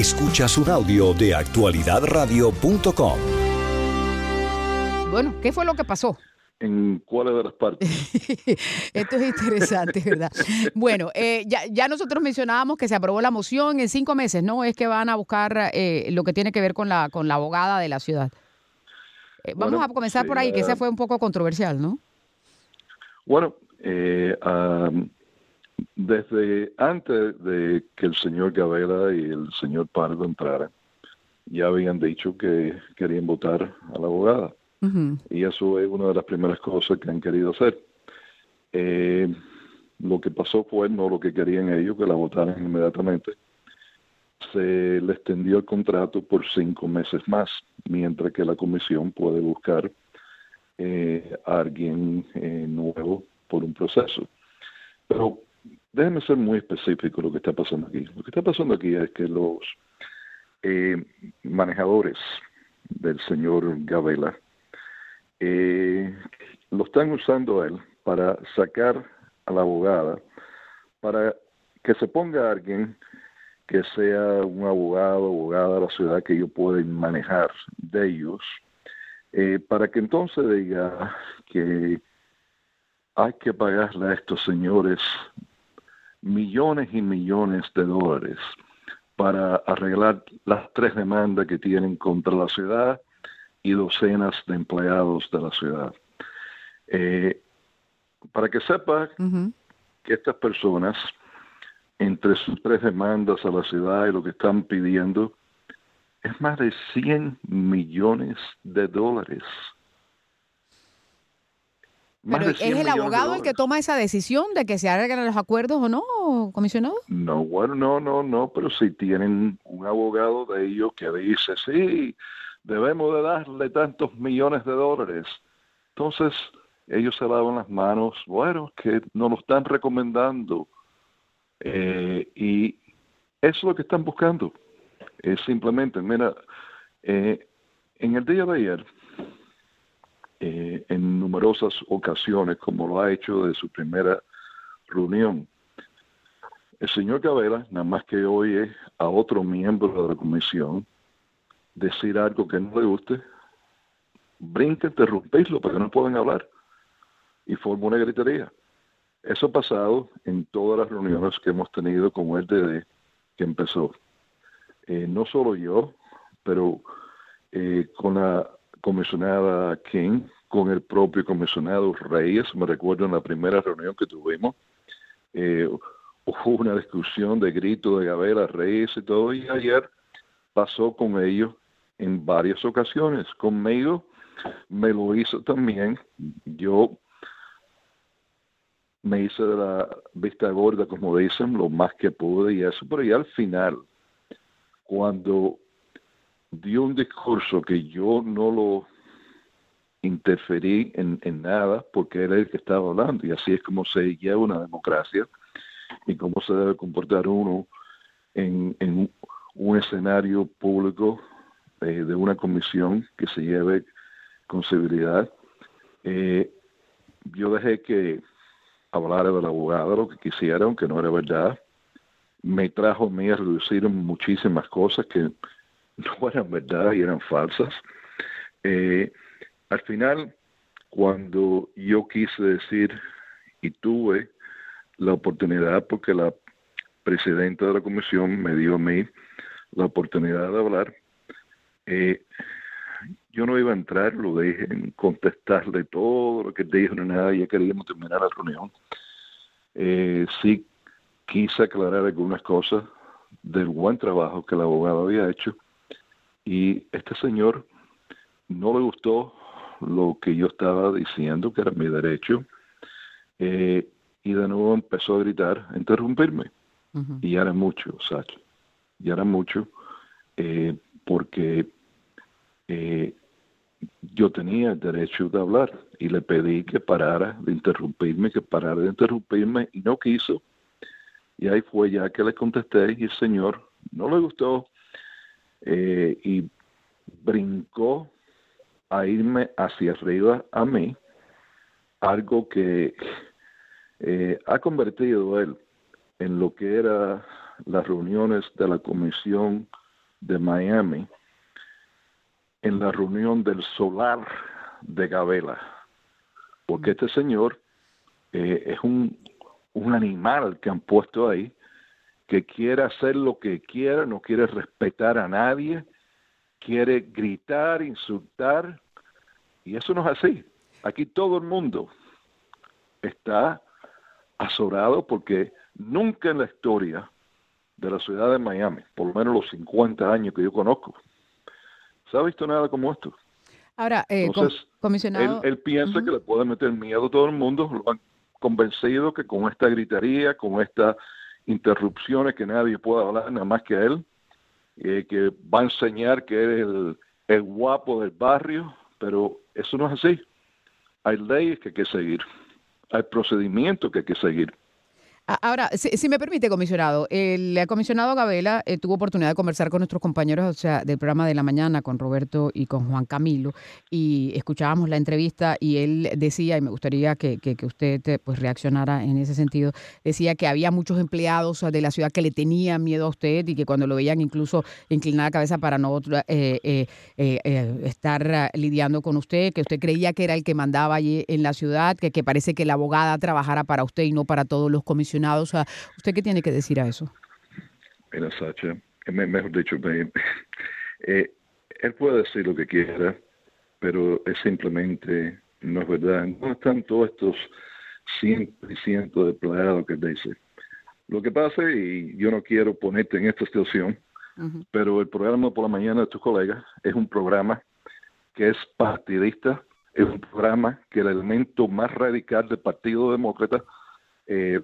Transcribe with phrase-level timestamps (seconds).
[0.00, 3.18] Escuchas un audio de actualidadradio.com.
[5.10, 6.16] Bueno, ¿qué fue lo que pasó?
[6.58, 8.14] en cuáles de las partes.
[8.94, 10.32] Esto es interesante, ¿verdad?
[10.74, 14.64] Bueno, eh, ya, ya, nosotros mencionábamos que se aprobó la moción en cinco meses, ¿no?
[14.64, 17.34] Es que van a buscar eh, lo que tiene que ver con la, con la
[17.34, 18.30] abogada de la ciudad.
[19.44, 21.98] Eh, vamos a comenzar por ahí, que ese fue un poco controversial, ¿no?
[23.26, 23.54] Bueno,
[26.06, 30.70] desde antes de que el señor Gavela y el señor Pardo entraran,
[31.46, 34.54] ya habían dicho que querían votar a la abogada.
[35.28, 37.78] Y eso es una de las primeras cosas que han querido hacer.
[38.72, 39.28] Eh,
[39.98, 43.32] lo que pasó fue no lo que querían ellos, que la votaran inmediatamente.
[44.52, 47.50] Se le extendió el contrato por cinco meses más,
[47.90, 49.92] mientras que la comisión puede buscar
[50.78, 54.26] eh, a alguien eh, nuevo por un proceso.
[55.06, 55.40] Pero
[55.92, 58.00] déjeme ser muy específico lo que está pasando aquí.
[58.00, 59.58] Lo que está pasando aquí es que los
[61.42, 62.18] manejadores
[62.88, 64.36] del señor Gavela
[65.38, 66.14] eh,
[66.70, 69.04] lo están usando él para sacar
[69.46, 70.18] a la abogada,
[71.00, 71.34] para
[71.82, 72.96] que se ponga alguien
[73.66, 78.40] que sea un abogado, abogada de la ciudad que ellos pueden manejar de ellos,
[79.32, 82.00] eh, para que entonces diga que
[83.14, 84.98] hay que pagarle a estos señores
[86.22, 88.38] millones y millones de dólares
[89.16, 93.00] para arreglar las tres demandas que tienen contra la ciudad
[93.62, 95.94] y docenas de empleados de la ciudad.
[96.86, 97.42] Eh,
[98.32, 99.08] para que sepa
[100.04, 100.96] que estas personas,
[101.98, 105.34] entre sus tres demandas a la ciudad y lo que están pidiendo,
[106.22, 109.42] es más de 100 millones de dólares.
[112.22, 115.78] Pero ¿es el abogado el que toma esa decisión de que se arreglen los acuerdos
[115.82, 116.02] o no,
[116.52, 116.94] comisionado?
[117.08, 122.14] No, bueno, no, no, no, pero si tienen un abogado de ellos que dice, sí,
[122.62, 125.26] debemos de darle tantos millones de dólares.
[125.94, 126.34] Entonces,
[126.88, 130.68] ellos se lavan las manos, bueno, que nos lo están recomendando.
[131.60, 132.78] Eh, y
[133.40, 134.52] eso es lo que están buscando.
[135.22, 136.34] Es simplemente, mira,
[137.02, 137.46] eh,
[137.96, 138.86] en el día de ayer,
[141.30, 144.20] numerosas ocasiones, como lo ha hecho de su primera
[144.88, 145.46] reunión,
[146.80, 150.84] el señor Cabela, nada más que oye a otro miembro de la comisión,
[151.74, 153.22] decir algo que no le guste,
[154.40, 156.48] brinca, interrumpirlo para que no puedan hablar
[157.46, 158.50] y forma una gritería.
[159.22, 162.84] Eso ha pasado en todas las reuniones que hemos tenido con el DD
[163.36, 163.92] que empezó.
[164.86, 165.92] Eh, no solo yo,
[166.42, 166.80] pero
[167.52, 173.60] eh, con la comisionada King, con el propio comisionado Reyes, me recuerdo en la primera
[173.60, 174.56] reunión que tuvimos,
[175.32, 175.68] eh,
[176.24, 179.88] hubo una discusión de grito de Gavera Reyes y todo, y ayer
[180.52, 181.54] pasó con ellos
[181.98, 183.32] en varias ocasiones.
[183.36, 184.04] Conmigo
[184.68, 185.96] me lo hizo también.
[186.44, 186.98] Yo
[189.02, 193.04] me hice de la vista gorda, como dicen, lo más que pude y eso, pero
[193.04, 193.78] ya al final,
[194.82, 195.58] cuando
[196.50, 198.89] dio un discurso que yo no lo
[200.02, 204.38] interferí en, nada, porque era el que estaba hablando, y así es como se lleva
[204.38, 205.28] una democracia
[206.06, 207.66] y cómo se debe comportar uno
[208.34, 209.10] en, en
[209.54, 211.20] un escenario público
[211.82, 213.84] eh, de una comisión que se lleve
[214.46, 215.30] con seguridad.
[216.04, 216.50] Eh,
[217.36, 218.20] yo dejé que
[218.92, 221.58] hablara del abogado lo que quisiera, aunque no era verdad.
[222.42, 225.20] Me trajo a mí a reducir muchísimas cosas que
[225.96, 227.72] no eran verdad y eran falsas.
[228.62, 229.10] Eh,
[229.70, 230.34] al final,
[230.90, 232.92] cuando yo quise decir
[233.62, 234.30] y tuve
[234.98, 236.34] la oportunidad, porque la
[237.04, 239.06] presidenta de la comisión me dio a mí
[239.72, 240.94] la oportunidad de hablar,
[241.86, 242.22] eh,
[243.32, 247.32] yo no iba a entrar, lo dije en contestarle todo lo que dijo, ni nada,
[247.32, 248.72] ya queríamos terminar la reunión.
[249.74, 250.66] Eh, sí
[251.26, 252.84] quise aclarar algunas cosas
[253.42, 255.56] del buen trabajo que el abogado había hecho
[256.44, 257.64] y este señor
[258.48, 259.32] no le gustó
[259.80, 262.44] lo que yo estaba diciendo, que era mi derecho,
[263.38, 263.88] eh,
[264.22, 266.50] y de nuevo empezó a gritar, a interrumpirme.
[267.20, 268.40] Y ya era mucho, Sacho,
[268.98, 269.68] ya era mucho,
[270.36, 271.68] eh, porque
[272.66, 273.14] eh,
[274.02, 278.80] yo tenía el derecho de hablar y le pedí que parara de interrumpirme, que parara
[278.80, 280.42] de interrumpirme y no quiso.
[281.38, 284.66] Y ahí fue ya que le contesté y el señor no le gustó
[285.62, 286.50] eh, y
[287.22, 288.10] brincó
[288.90, 290.96] a irme hacia arriba a mí,
[292.00, 292.94] algo que
[294.00, 295.56] eh, ha convertido él
[296.18, 297.24] en lo que era
[297.66, 299.68] las reuniones de la comisión
[300.20, 301.06] de Miami
[302.62, 304.26] en la reunión del solar
[304.82, 305.58] de Gabela,
[306.66, 307.58] porque este señor
[308.32, 309.16] eh, es un,
[309.72, 311.52] un animal que han puesto ahí,
[312.26, 315.84] que quiere hacer lo que quiera, no quiere respetar a nadie,
[316.60, 318.80] quiere gritar, insultar,
[319.64, 320.44] y eso no es así.
[320.82, 321.88] Aquí todo el mundo
[323.02, 323.60] está
[324.38, 327.10] azorado porque nunca en la historia
[327.76, 330.94] de la ciudad de Miami, por lo menos los 50 años que yo conozco,
[332.10, 333.14] se ha visto nada como esto.
[333.76, 334.28] Ahora, eh,
[334.78, 335.42] comisionado...
[335.42, 338.00] Él, piensa que le puede meter miedo a todo el mundo, lo han
[338.38, 340.96] convencido que con esta gritería, con estas
[341.46, 344.04] interrupciones que nadie pueda hablar nada más que él,
[344.82, 346.96] eh, que va a enseñar que es
[347.28, 350.20] el guapo del barrio, pero eso no es así.
[351.04, 352.20] Hay leyes que hay que seguir,
[352.90, 354.54] hay procedimientos que hay que seguir.
[355.42, 360.02] Ahora, si, me permite, comisionado, el comisionado Gabela eh, tuvo oportunidad de conversar con nuestros
[360.02, 363.52] compañeros o sea, del programa de la mañana, con Roberto y con Juan Camilo,
[363.90, 369.04] y escuchábamos la entrevista y él decía, y me gustaría que, usted eh, pues reaccionara
[369.04, 369.70] en ese sentido,
[370.02, 373.54] decía que había muchos empleados de la ciudad que le tenían miedo a usted y
[373.54, 376.86] que cuando lo veían incluso inclinar la cabeza para no eh,
[377.16, 381.52] estar lidiando con usted, que usted creía que era el que mandaba allí en la
[381.52, 384.82] ciudad, que, que parece que la abogada trabajara para usted y no para todos los
[384.82, 385.19] comisionados
[385.96, 387.12] ¿Usted qué tiene que decir a eso?
[388.12, 388.76] Mira, Sacha,
[389.06, 389.76] mejor dicho,
[391.06, 391.30] eh,
[391.80, 393.16] él puede decir lo que quiera,
[393.78, 396.26] pero es simplemente no es verdad.
[396.26, 397.36] No están todos estos
[398.20, 400.36] cientos y cientos de empleados que dice.
[401.08, 403.98] Lo que pasa, y yo no quiero ponerte en esta situación,
[404.70, 407.62] pero el programa por la mañana de tus colegas es un programa
[408.34, 409.62] que es partidista,
[409.92, 413.62] es un programa que el elemento más radical del Partido Demócrata
[414.26, 414.60] eh,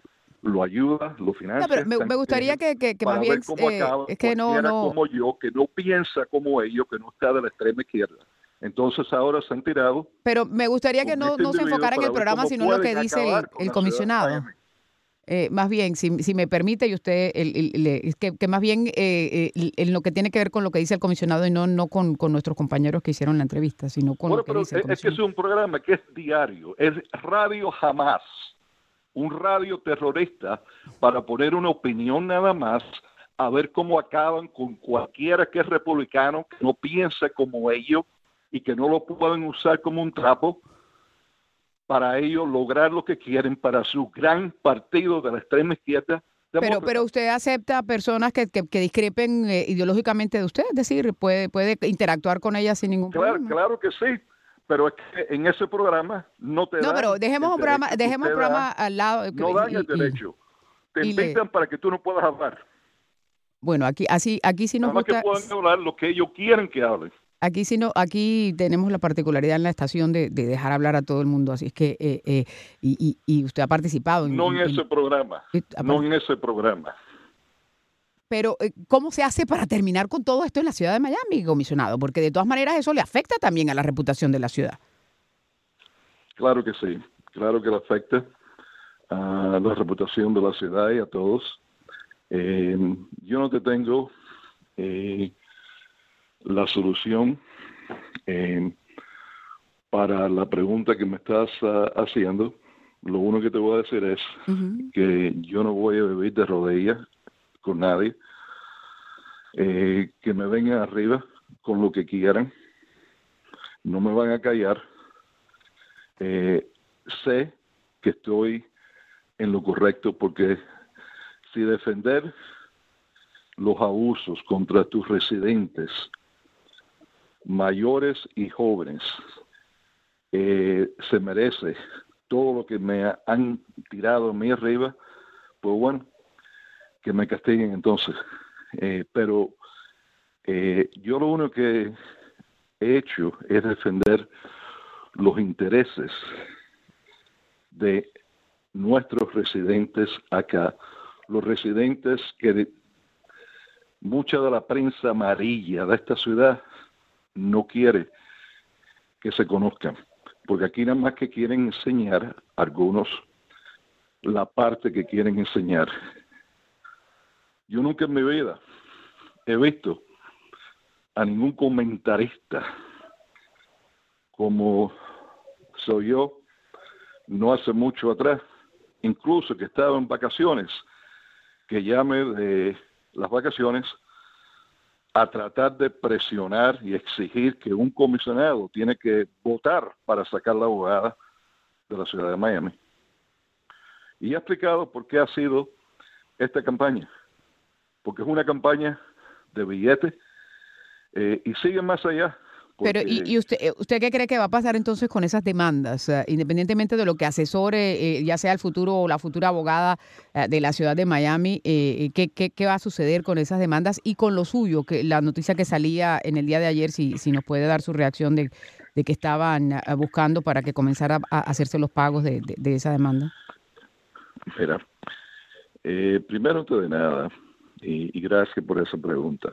[0.47, 1.85] lo ayuda, lo financia.
[1.85, 5.67] me, gustaría que, que, más bien eh, es que no, no como yo, que no
[5.67, 8.17] piensa como ellos, que no está de la extrema izquierda.
[8.61, 10.09] Entonces ahora se han tirado.
[10.23, 12.81] Pero me gustaría que no, este no se enfocara en el programa, sino en lo
[12.81, 13.21] que dice
[13.59, 14.45] el, comisionado.
[15.29, 19.51] Eh, más bien, si, si, me permite, y usted, el, que, que, más bien eh,
[19.55, 21.89] en lo que tiene que ver con lo que dice el comisionado y no, no
[21.89, 25.03] con, con nuestros compañeros que hicieron la entrevista, sino con lo que dice el Es
[25.03, 28.23] que es un programa que es diario, es radio jamás
[29.17, 30.63] un radio terrorista
[31.01, 32.83] para poner una opinión nada más,
[33.39, 38.05] a ver cómo acaban con cualquiera que es republicano, que no piense como ellos
[38.51, 40.61] y que no lo pueden usar como un trapo
[41.87, 46.23] para ellos lograr lo que quieren para su gran partido de la extrema izquierda.
[46.53, 51.49] Pero, pero usted acepta personas que, que, discrepen eh, ideológicamente de usted, es decir, puede,
[51.49, 53.49] puede interactuar con ellas sin ningún problema.
[53.49, 54.21] Claro que sí,
[54.67, 58.35] pero es que en ese programa no te No, pero dejemos un programa, dejemos un
[58.35, 59.31] programa al lado.
[59.33, 60.35] No dan el derecho.
[60.93, 62.59] te invitan para que tú no puedas hablar.
[63.61, 65.17] Bueno, aquí así aquí sí nos Nada gusta...
[65.17, 67.13] que puedan hablar lo que ellos quieren que hablen.
[67.41, 71.21] Aquí sí no, aquí tenemos la particularidad en la estación de, dejar hablar a todo
[71.21, 72.45] el mundo, así es que eh, eh,
[72.81, 74.27] y, y, usted ha participado.
[74.27, 75.45] En, no en, ese programa,
[75.85, 76.97] no en ese programa.
[78.28, 81.44] Pero, eh, ¿cómo se hace para terminar con todo esto en la ciudad de Miami,
[81.44, 81.99] comisionado?
[81.99, 84.78] Porque de todas maneras eso le afecta también a la reputación de la ciudad.
[86.34, 86.99] Claro que sí,
[87.32, 88.25] claro que le afecta
[89.08, 91.43] a la reputación de la ciudad y a todos.
[92.31, 92.76] Eh,
[93.23, 94.11] yo no te tengo
[94.76, 95.32] eh,
[96.40, 97.38] la solución
[99.90, 102.54] para la pregunta que me estás ah, haciendo.
[103.02, 104.21] Lo único que te voy a decir es
[104.92, 106.99] que yo no voy a vivir de rodillas
[107.66, 108.14] con nadie,
[109.54, 111.25] eh, que me vengan arriba
[111.62, 112.52] con lo que quieran,
[113.82, 114.80] no me van a callar,
[116.20, 116.64] eh,
[117.25, 117.52] sé
[118.00, 118.64] que estoy
[119.38, 120.58] en lo correcto porque
[121.52, 122.32] si defender
[123.56, 125.90] los abusos contra tus residentes,
[127.44, 129.02] mayores y jóvenes,
[130.30, 131.75] eh, se merece
[132.28, 133.58] todo lo que me han
[133.90, 134.94] tirado a mí arriba,
[135.61, 136.06] pues bueno,
[137.07, 138.17] que me castiguen entonces.
[138.79, 139.51] Eh, pero
[140.43, 141.93] eh, yo lo único que
[142.81, 144.29] he hecho es defender
[145.13, 146.11] los intereses
[147.71, 148.11] de
[148.73, 150.75] nuestros residentes acá,
[151.29, 152.67] los residentes que
[154.01, 156.61] mucha de la prensa amarilla de esta ciudad
[157.37, 158.09] no quiere
[159.21, 159.97] que se conozcan,
[160.45, 163.09] porque aquí nada más que quieren enseñar algunos
[164.23, 165.89] la parte que quieren enseñar
[167.68, 168.58] yo nunca en mi vida
[169.46, 170.02] he visto
[171.14, 172.64] a ningún comentarista
[174.30, 174.92] como
[175.85, 176.40] soy yo,
[177.26, 178.40] no hace mucho atrás,
[179.02, 180.70] incluso que estaba en vacaciones,
[181.68, 182.76] que llame de
[183.14, 183.87] las vacaciones
[185.14, 190.66] a tratar de presionar y exigir que un comisionado tiene que votar para sacar la
[190.66, 191.16] abogada
[191.88, 192.78] de la ciudad de Miami.
[194.20, 195.70] Y ha explicado por qué ha sido
[196.37, 197.08] esta campaña.
[198.07, 199.01] Porque es una campaña
[199.53, 200.15] de billetes
[201.15, 202.39] eh, y sigue más allá.
[202.79, 206.09] Pero, ¿y, usted, eh, usted qué cree que va a pasar entonces con esas demandas?
[206.29, 209.97] independientemente de lo que asesore, eh, ya sea el futuro o la futura abogada
[210.49, 214.37] de la ciudad de Miami, ¿qué, qué, va a suceder con esas demandas y con
[214.37, 214.85] lo suyo?
[214.85, 217.83] que La noticia que salía en el día de ayer, si, si nos puede dar
[217.83, 218.51] su reacción de,
[218.95, 223.33] de que estaban buscando para que comenzara a hacerse los pagos de, de, esa demanda.
[224.57, 224.79] Mira,
[225.83, 227.31] primero, antes de nada,
[227.80, 229.50] y, gracias por esa pregunta.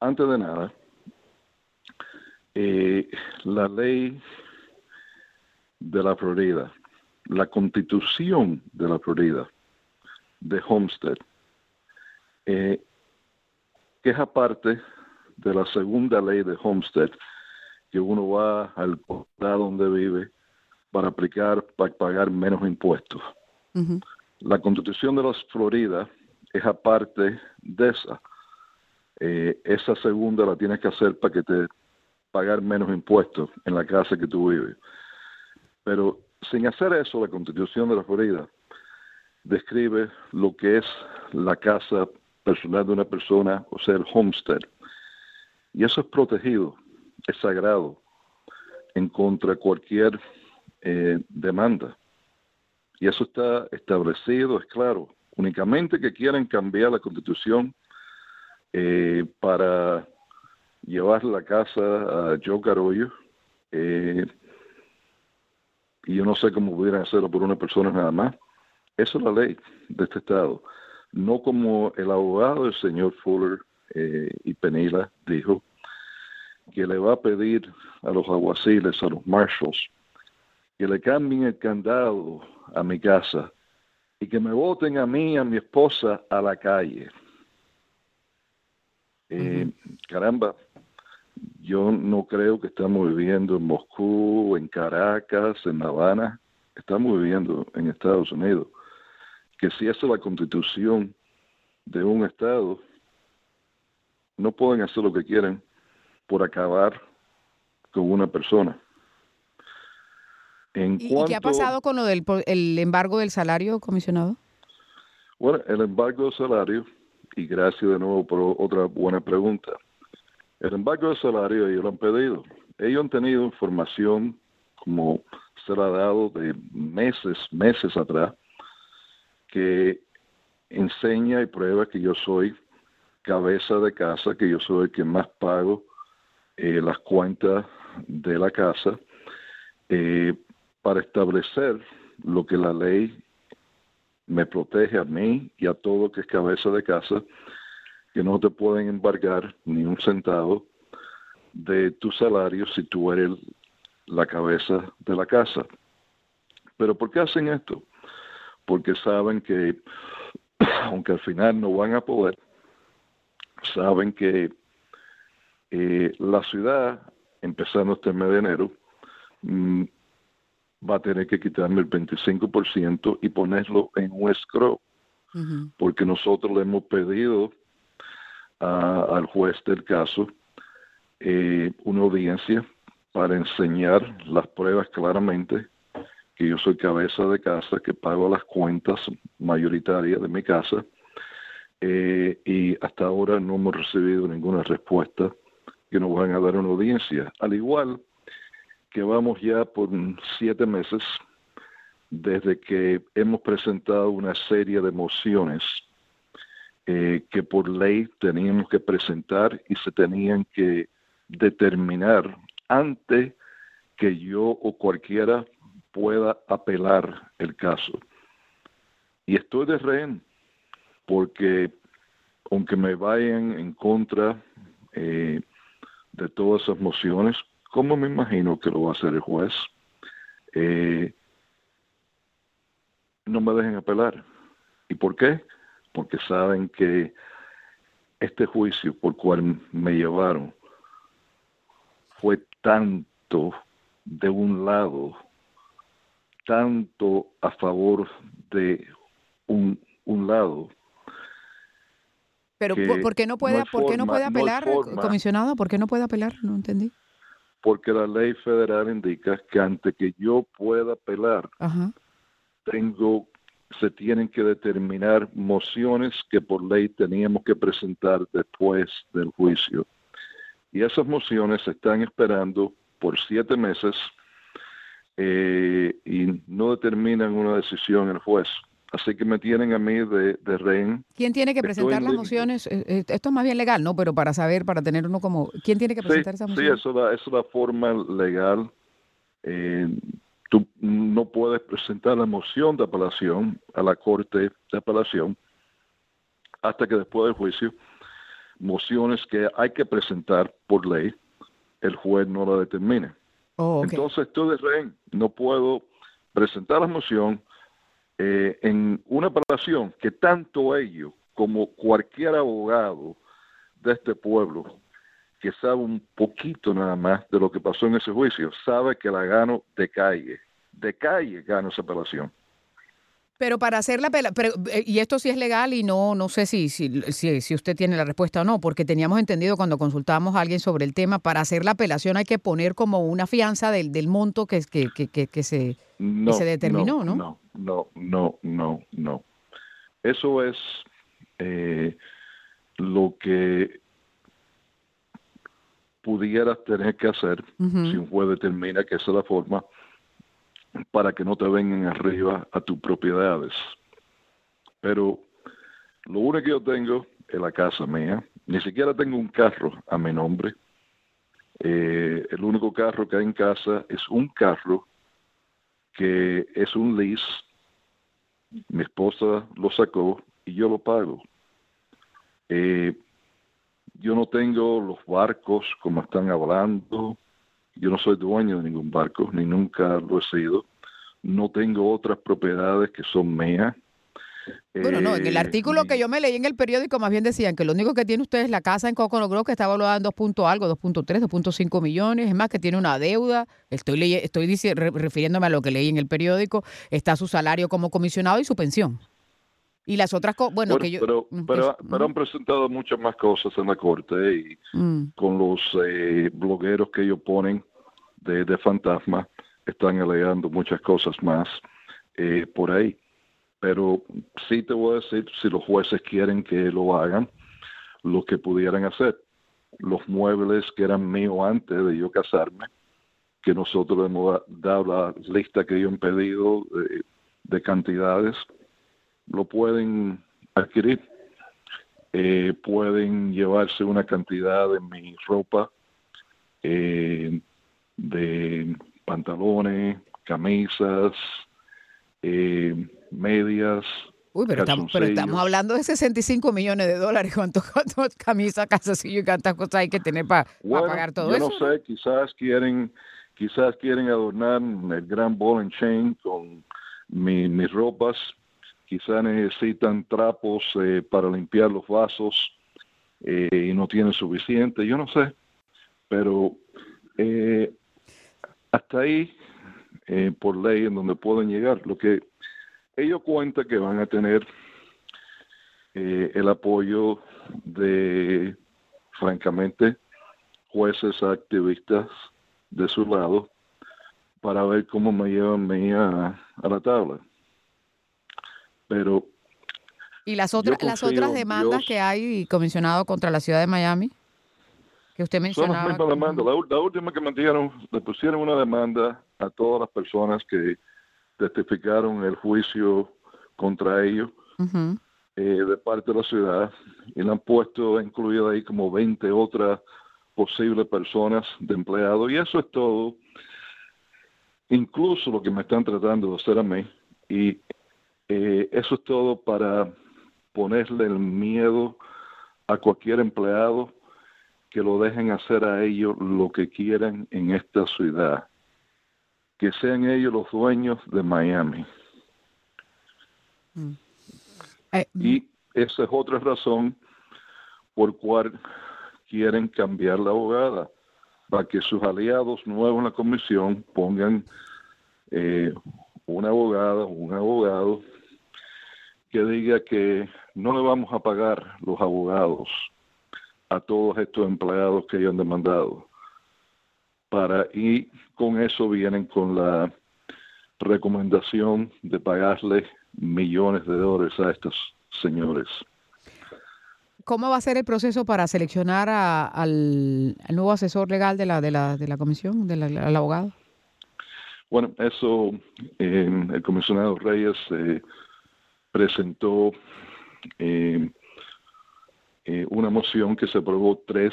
[0.00, 0.72] Antes de nada,
[2.54, 3.08] eh,
[3.44, 4.20] la ley
[5.80, 6.72] de la Florida,
[7.26, 9.48] la constitución de la Florida,
[10.40, 11.16] de Homestead,
[12.46, 12.80] eh,
[14.02, 14.80] que es aparte
[15.36, 17.10] de la segunda ley de Homestead,
[17.90, 20.30] que uno va al condado donde vive
[20.90, 23.22] para aplicar, para pagar menos impuestos.
[24.40, 26.08] La constitución de la Florida
[26.52, 28.20] es aparte de esa.
[29.20, 31.66] Eh, esa segunda la tienes que hacer para que te
[32.30, 34.76] pagar menos impuestos en la casa que tú vives.
[35.82, 36.18] Pero
[36.50, 38.48] sin hacer eso, la Constitución de la Florida
[39.44, 40.84] describe lo que es
[41.32, 42.06] la casa
[42.44, 44.60] personal de una persona, o sea, el homestead.
[45.72, 46.76] Y eso es protegido,
[47.26, 48.00] es sagrado,
[48.94, 50.18] en contra de cualquier
[50.82, 51.96] eh, demanda.
[53.00, 57.72] Y eso está establecido, es claro, únicamente que quieran cambiar la constitución
[58.72, 60.06] eh, para
[60.82, 63.10] llevar la casa a Joe Carollo.
[63.70, 64.26] Eh,
[66.06, 68.34] y yo no sé cómo pudieran hacerlo por una persona nada más.
[68.96, 69.56] Eso es la ley
[69.88, 70.62] de este estado.
[71.12, 73.60] No como el abogado del señor Fuller
[73.94, 75.62] eh, y Penila dijo,
[76.72, 79.88] que le va a pedir a los aguaciles, a los marshals,
[80.78, 82.40] que le cambien el candado
[82.74, 83.52] a mi casa
[84.20, 87.08] y que me voten a mí y a mi esposa a la calle.
[89.28, 89.70] Eh,
[90.08, 90.54] caramba,
[91.60, 96.40] yo no creo que estamos viviendo en Moscú, en Caracas, en La Habana,
[96.74, 98.68] estamos viviendo en Estados Unidos.
[99.58, 101.14] Que si esa es la constitución
[101.84, 102.78] de un Estado,
[104.36, 105.62] no pueden hacer lo que quieren
[106.26, 107.00] por acabar
[107.90, 108.78] con una persona.
[110.98, 114.36] ¿Y, qué ha pasado con lo del el embargo del salario, comisionado?
[115.38, 116.84] Bueno, el embargo del salario,
[117.36, 119.72] y gracias de nuevo por otra buena pregunta.
[120.60, 122.42] El embargo del salario ellos lo han pedido.
[122.78, 124.38] Ellos han tenido información,
[124.76, 125.20] como
[125.66, 128.34] se la ha dado de meses, meses atrás,
[129.48, 130.00] que
[130.70, 132.54] enseña y prueba que yo soy
[133.22, 135.84] cabeza de casa, que yo soy el que más pago
[136.56, 137.64] eh, las cuentas
[138.06, 138.98] de la casa.
[139.88, 140.34] Eh,
[140.82, 141.80] para establecer
[142.24, 143.16] lo que la ley
[144.26, 147.22] me protege a mí y a todo que es cabeza de casa,
[148.12, 150.66] que no te pueden embargar ni un centavo
[151.52, 153.30] de tu salario si tú eres
[154.06, 155.66] la cabeza de la casa.
[156.76, 157.82] Pero ¿por qué hacen esto?
[158.64, 159.76] Porque saben que,
[160.84, 162.38] aunque al final no van a poder,
[163.74, 164.52] saben que
[165.70, 168.72] eh, la ciudad, empezando este mes de enero,
[169.42, 169.84] mm,
[170.88, 174.80] va a tener que quitarme el 25% y ponerlo en un escrow,
[175.76, 177.52] porque nosotros le hemos pedido
[178.60, 180.26] al juez del caso
[181.20, 182.64] eh, una audiencia
[183.12, 185.66] para enseñar las pruebas claramente
[186.34, 189.00] que yo soy cabeza de casa, que pago las cuentas
[189.38, 190.84] mayoritarias de mi casa,
[191.80, 195.32] eh, y hasta ahora no hemos recibido ninguna respuesta
[195.90, 197.32] que nos van a dar una audiencia.
[197.40, 198.00] Al igual
[198.98, 199.90] que vamos ya por
[200.40, 201.04] siete meses
[202.10, 205.62] desde que hemos presentado una serie de mociones
[206.84, 210.88] eh, que por ley teníamos que presentar y se tenían que
[211.28, 212.36] determinar
[212.66, 213.34] antes
[213.96, 215.44] que yo o cualquiera
[215.92, 218.00] pueda apelar el caso.
[219.26, 220.22] Y estoy de rehén
[221.06, 221.70] porque
[222.50, 224.42] aunque me vayan en contra
[224.92, 225.40] eh,
[226.10, 227.36] de todas esas mociones,
[227.70, 229.52] ¿Cómo me imagino que lo va a hacer el juez?
[230.54, 231.14] Eh,
[233.26, 234.24] no me dejen apelar.
[234.88, 235.44] ¿Y por qué?
[235.92, 237.12] Porque saben que
[238.20, 240.54] este juicio por cual me llevaron
[242.20, 243.52] fue tanto
[244.04, 245.16] de un lado,
[246.46, 248.08] tanto a favor
[248.50, 248.84] de
[249.46, 250.68] un, un lado,
[252.58, 254.64] Pero ¿por qué no puede, ¿por qué no puede apelar,
[255.00, 255.54] comisionado?
[255.54, 256.34] ¿Por qué no puede apelar?
[256.42, 256.90] No entendí.
[257.60, 261.48] Porque la ley federal indica que antes que yo pueda apelar,
[262.64, 263.28] tengo
[263.80, 269.86] se tienen que determinar mociones que por ley teníamos que presentar después del juicio.
[270.72, 273.94] Y esas mociones se están esperando por siete meses
[275.16, 278.48] eh, y no determinan una decisión el juez.
[278.92, 281.04] Así que me tienen a mí de, de rehén.
[281.14, 282.66] ¿Quién tiene que presentar las mociones?
[282.66, 283.94] Eh, eh, esto es más bien legal, ¿no?
[283.94, 285.50] Pero para saber, para tener uno como...
[285.62, 286.80] ¿Quién tiene que presentar esas mociones?
[286.80, 288.70] Sí, eso, da, eso es la forma legal.
[290.48, 294.38] tú no puedes presentar la moción de apelación a la Corte
[294.72, 295.36] de Apelación
[296.62, 297.72] hasta que después del juicio,
[298.58, 301.14] mociones que hay que presentar por ley,
[301.80, 303.12] el juez no la determine.
[303.56, 304.96] Oh, Entonces, estoy de rehén.
[305.12, 305.82] No puedo
[306.32, 307.42] presentar la moción
[308.18, 313.16] eh, en una apelación que tanto ellos como cualquier abogado
[313.80, 314.80] de este pueblo
[315.40, 319.08] que sabe un poquito nada más de lo que pasó en ese juicio, sabe que
[319.08, 320.40] la gano de calle,
[320.72, 322.32] de calle gano esa apelación.
[323.38, 326.44] Pero para hacer la apelación, eh, y esto sí es legal y no no sé
[326.44, 330.40] si, si, si, usted tiene la respuesta o no, porque teníamos entendido cuando consultábamos a
[330.40, 333.92] alguien sobre el tema, para hacer la apelación hay que poner como una fianza del,
[333.92, 337.14] del monto que, que, que se, se determinó, ¿no?
[337.14, 339.24] No, no, no, no, no.
[340.02, 340.56] Eso es
[341.38, 341.96] eh,
[342.76, 343.80] lo que
[346.02, 349.64] pudieras tener que hacer si un juez determina que esa es la forma
[350.90, 353.52] para que no te vengan arriba a tus propiedades.
[354.80, 355.18] Pero
[356.04, 358.24] lo único que yo tengo es la casa mía.
[358.46, 360.54] Ni siquiera tengo un carro a mi nombre.
[361.58, 364.86] Eh, el único carro que hay en casa es un carro
[365.98, 367.22] que es un lease.
[368.68, 371.20] Mi esposa lo sacó y yo lo pago.
[372.48, 372.96] Eh,
[373.94, 377.18] yo no tengo los barcos como están hablando.
[377.74, 380.64] Yo no soy dueño de ningún barco, ni nunca lo he sido.
[381.22, 383.74] No tengo otras propiedades que son mías.
[384.74, 387.24] Bueno, no, en el eh, artículo que yo me leí en el periódico más bien
[387.24, 389.66] decían que lo único que tiene usted es la casa en Coconut Grove que está
[389.66, 390.14] valorada en 2.
[390.46, 395.62] algo, 2.3, 2.5 millones, es más que tiene una deuda, estoy estoy refiriéndome a lo
[395.62, 398.98] que leí en el periódico, está su salario como comisionado y su pensión.
[399.86, 401.00] Y las otras cosas, bueno, que yo...
[401.00, 405.12] Pero, mm, pero, han presentado muchas más cosas en la corte y mm.
[405.16, 407.64] con los eh, blogueros que ellos ponen
[408.20, 409.26] de, de fantasma,
[409.64, 411.48] están alegando muchas cosas más
[412.18, 412.96] eh, por ahí.
[413.60, 414.02] Pero
[414.48, 417.28] sí te voy a decir, si los jueces quieren que lo hagan,
[418.02, 419.18] lo que pudieran hacer.
[419.78, 422.66] Los muebles que eran míos antes de yo casarme,
[423.42, 426.64] que nosotros hemos dado la lista que yo he pedido
[427.44, 428.36] de cantidades,
[429.26, 430.22] lo pueden
[430.54, 431.00] adquirir.
[432.12, 435.70] Eh, pueden llevarse una cantidad de mi ropa,
[436.62, 437.40] eh,
[437.96, 441.12] de pantalones, camisas,
[442.22, 443.84] eh, medias.
[444.32, 447.34] Uy, pero estamos, pero estamos, hablando de 65 millones de dólares.
[447.34, 447.64] ¿Cuántas
[448.18, 451.50] camisas, calzoncillos y cuántas cosas hay que tener para pagar todo eso?
[451.50, 452.92] Yo no sé, quizás quieren,
[453.34, 456.62] quizás quieren adornar el gran ball and chain con
[457.08, 458.16] mis ropas,
[458.86, 462.52] quizás necesitan trapos eh, para limpiar los vasos
[463.20, 465.34] eh, y no tienen suficiente, yo no sé,
[466.08, 466.52] pero
[467.16, 467.72] eh,
[468.70, 469.34] hasta ahí,
[470.38, 472.20] por ley, en donde pueden llegar, lo que
[472.98, 474.46] ellos cuentan que van a tener
[475.94, 477.18] el apoyo
[477.64, 478.54] de,
[479.18, 479.96] francamente,
[480.68, 482.08] jueces activistas
[482.70, 483.48] de su lado
[484.40, 487.18] para ver cómo me llevan a, a la tabla
[488.88, 489.24] pero
[490.24, 494.10] ¿Y las otras, las otras demandas que hay, comisionado, contra la ciudad de Miami?
[495.14, 495.96] Que usted mencionaba.
[495.96, 496.36] Son las
[496.68, 500.76] La, última que metieron, le pusieron una demanda a todas las personas que
[501.38, 503.10] testificaron el juicio
[503.56, 504.30] contra ellos
[505.36, 506.72] eh, de parte de la ciudad
[507.14, 509.80] y le han puesto incluida ahí como 20 otras
[510.34, 513.14] posibles personas de empleados y eso es todo
[514.68, 516.86] incluso lo que me están tratando de hacer a mí
[517.28, 517.60] y
[518.28, 519.90] eh, eso es todo para
[520.52, 521.96] ponerle el miedo
[522.66, 523.92] a cualquier empleado
[524.70, 528.48] que lo dejen hacer a ellos lo que quieran en esta ciudad.
[529.58, 531.84] Que sean ellos los dueños de Miami.
[533.74, 533.92] Mm.
[534.92, 536.96] Eh, y esa es otra razón
[537.94, 538.58] por cual
[539.28, 540.88] quieren cambiar la abogada,
[541.50, 544.44] para que sus aliados nuevos en la comisión pongan
[545.30, 545.72] eh,
[546.26, 548.02] una abogada un abogado
[549.30, 552.68] que diga que no le vamos a pagar los abogados
[553.68, 556.07] a todos estos empleados que ellos han demandado.
[557.28, 559.92] Para, y con eso vienen con la
[560.78, 564.74] recomendación de pagarle millones de dólares a estos
[565.20, 565.66] señores.
[567.24, 571.70] ¿Cómo va a ser el proceso para seleccionar al, nuevo asesor legal de la, de
[571.70, 573.52] la, de la comisión, del abogado?
[574.70, 575.50] Bueno, eso
[575.98, 578.00] eh, el comisionado Reyes eh,
[578.92, 579.72] presentó
[580.58, 581.10] eh,
[582.70, 584.32] una moción que se aprobó 3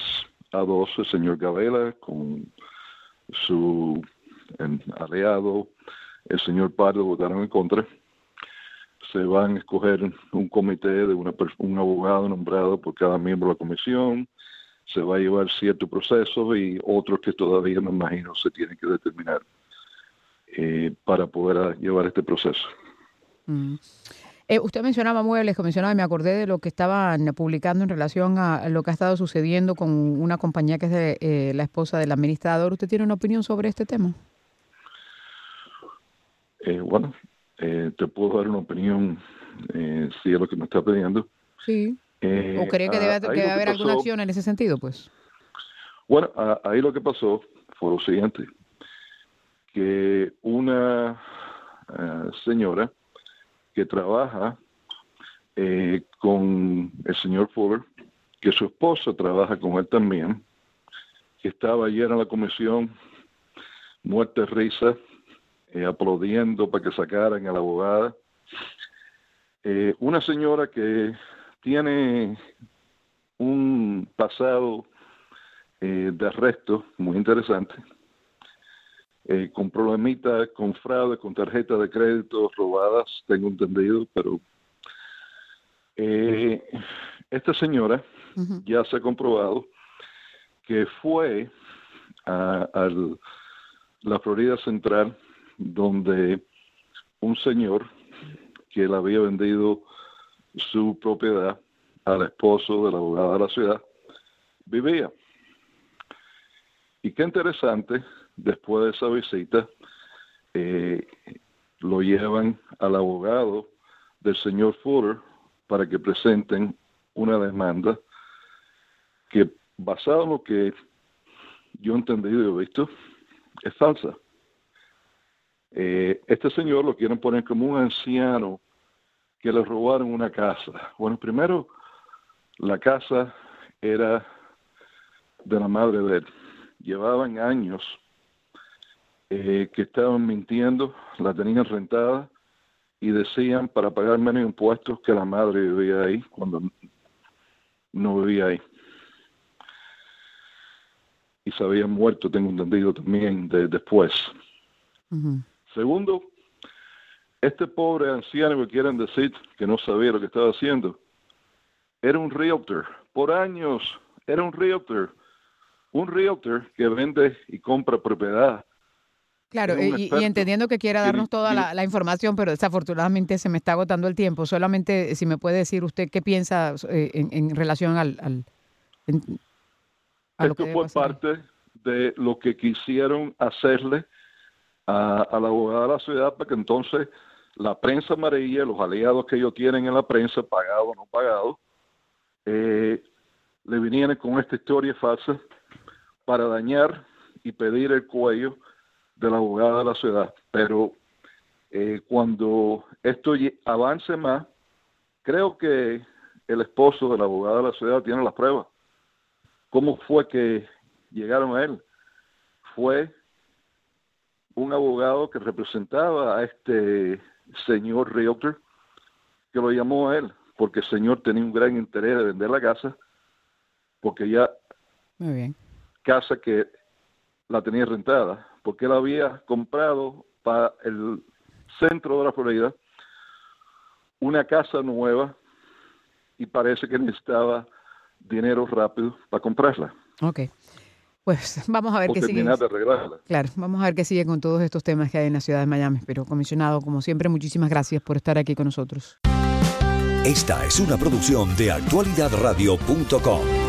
[0.54, 2.46] a 2 el señor Gavela con
[3.32, 4.02] su
[5.00, 5.68] aliado,
[6.30, 7.86] el señor Pardo, votaron en contra
[9.12, 13.54] se van a escoger un comité de una, un abogado nombrado por cada miembro de
[13.54, 14.28] la comisión,
[14.86, 18.88] se va a llevar cierto proceso y otros que todavía me imagino se tienen que
[18.88, 19.42] determinar
[20.58, 22.68] eh, para poder llevar este proceso.
[23.46, 23.76] Mm.
[24.48, 28.38] Eh, usted mencionaba muebles, mencionaba y me acordé de lo que estaban publicando en relación
[28.38, 31.98] a lo que ha estado sucediendo con una compañía que es de, eh, la esposa
[31.98, 32.74] del administrador.
[32.74, 34.14] ¿Usted tiene una opinión sobre este tema?
[36.82, 37.14] bueno,
[37.58, 39.18] eh, te puedo dar una opinión
[39.74, 41.28] eh, si es lo que me está pidiendo.
[41.66, 41.98] Sí.
[42.22, 45.10] Eh, ¿O cree que debe, ah, haber alguna acción en ese sentido, pues?
[46.08, 46.32] Bueno,
[46.64, 47.42] ahí lo que pasó
[47.80, 48.46] fue lo siguiente,
[49.74, 51.22] que una
[52.44, 52.92] señora
[53.76, 54.58] que trabaja
[56.20, 57.82] con el señor Fuller,
[58.42, 60.44] que su esposa trabaja con él también,
[61.42, 62.92] que estaba ayer en la comisión,
[64.04, 64.96] muerte risa,
[65.74, 68.16] eh, aplaudiendo para que sacaran a la abogada.
[69.64, 71.14] Eh, una señora que
[71.62, 72.38] tiene
[73.38, 74.86] un pasado
[75.82, 77.76] eh, de arresto muy interesante,
[79.54, 84.40] con problemitas, con fraude, con tarjetas de crédito robadas, tengo entendido, pero
[87.32, 88.04] esta señora
[88.66, 89.66] ya se ha comprobado
[90.64, 91.50] que fue
[92.26, 92.90] a
[94.02, 95.18] la Florida Central
[95.58, 96.44] donde
[97.22, 97.88] un señor
[98.70, 99.82] que le había vendido
[100.56, 101.60] su propiedad
[102.04, 103.82] al esposo de la abogada de la ciudad
[104.66, 105.12] vivía.
[107.02, 108.04] Y qué interesante,
[108.36, 109.68] después de esa visita,
[110.54, 111.06] eh,
[111.80, 113.68] lo llevan al abogado
[114.22, 115.18] del señor Fuller
[115.68, 116.78] para que presenten
[117.14, 117.98] una demanda
[119.30, 120.74] que, basado en lo que
[121.80, 122.90] yo he entendido y he visto,
[123.64, 124.16] es falsa.
[125.72, 128.62] Eh, este señor lo quieren poner como un anciano
[129.40, 130.94] que le robaron una casa.
[130.98, 131.68] Bueno, primero,
[132.60, 133.36] la casa
[133.82, 134.26] era
[135.44, 136.26] de la madre de él.
[136.80, 137.84] Llevaban años
[139.30, 142.30] eh, que estaban mintiendo, la tenían rentada
[143.00, 146.62] y decían para pagar menos impuestos que la madre vivía ahí cuando
[147.94, 148.62] no vivía ahí.
[151.44, 154.12] Y se habían muerto, tengo entendido también, de, después.
[155.74, 156.24] Segundo,
[157.42, 161.00] este pobre anciano que quieren decir que no sabía lo que estaba haciendo,
[162.02, 162.86] era un realtor.
[163.14, 163.82] Por años
[164.28, 165.16] era un realtor.
[165.92, 168.66] Un realtor que vende y compra propiedad.
[169.56, 174.10] Claro, y, entendiendo que quiera darnos toda la, información, pero desafortunadamente se me está agotando
[174.10, 174.46] el tiempo.
[174.46, 178.18] Solamente si me puede decir usted qué piensa eh, en, relación al...
[178.22, 178.44] al
[180.38, 181.42] Esto fue parte
[181.86, 184.04] de lo que quisieron hacerle
[184.88, 187.08] a, la abogada de la ciudad para que entonces
[187.56, 191.58] la prensa amarilla, los aliados que ellos tienen en la prensa, pagado o no pagado,
[192.46, 193.02] eh,
[193.64, 195.40] le vinieran con esta historia falsa
[196.26, 197.06] para dañar
[197.42, 198.58] y pedir el cuello
[199.16, 200.34] de la abogada de la ciudad.
[200.52, 200.92] Pero
[201.72, 203.34] eh, cuando esto
[203.66, 204.46] avance más,
[205.24, 206.06] creo que
[206.48, 208.68] el esposo de la abogada de la ciudad tiene las pruebas.
[209.70, 210.68] ¿Cómo fue que
[211.12, 211.82] llegaron a él?
[212.76, 213.14] Fue
[214.54, 217.20] un abogado que representaba a este
[217.66, 218.62] señor realtor
[219.52, 222.62] que lo llamó a él porque el señor tenía un gran interés de vender la
[222.62, 222.96] casa
[224.00, 224.50] porque ya
[225.18, 225.56] Muy bien.
[226.04, 226.68] casa que
[227.50, 231.24] la tenía rentada porque él había comprado para el
[231.80, 232.74] centro de la Florida
[234.20, 235.38] una casa nueva
[236.40, 237.68] y parece que necesitaba
[238.20, 239.94] dinero rápido para comprarla.
[240.20, 240.50] Okay.
[241.24, 242.44] Pues vamos a ver qué sigue.
[243.26, 245.60] Claro, vamos a ver qué sigue con todos estos temas que hay en la ciudad
[245.60, 246.00] de Miami.
[246.06, 249.20] Pero, comisionado, como siempre, muchísimas gracias por estar aquí con nosotros.
[250.26, 253.65] Esta es una producción de actualidadradio.com.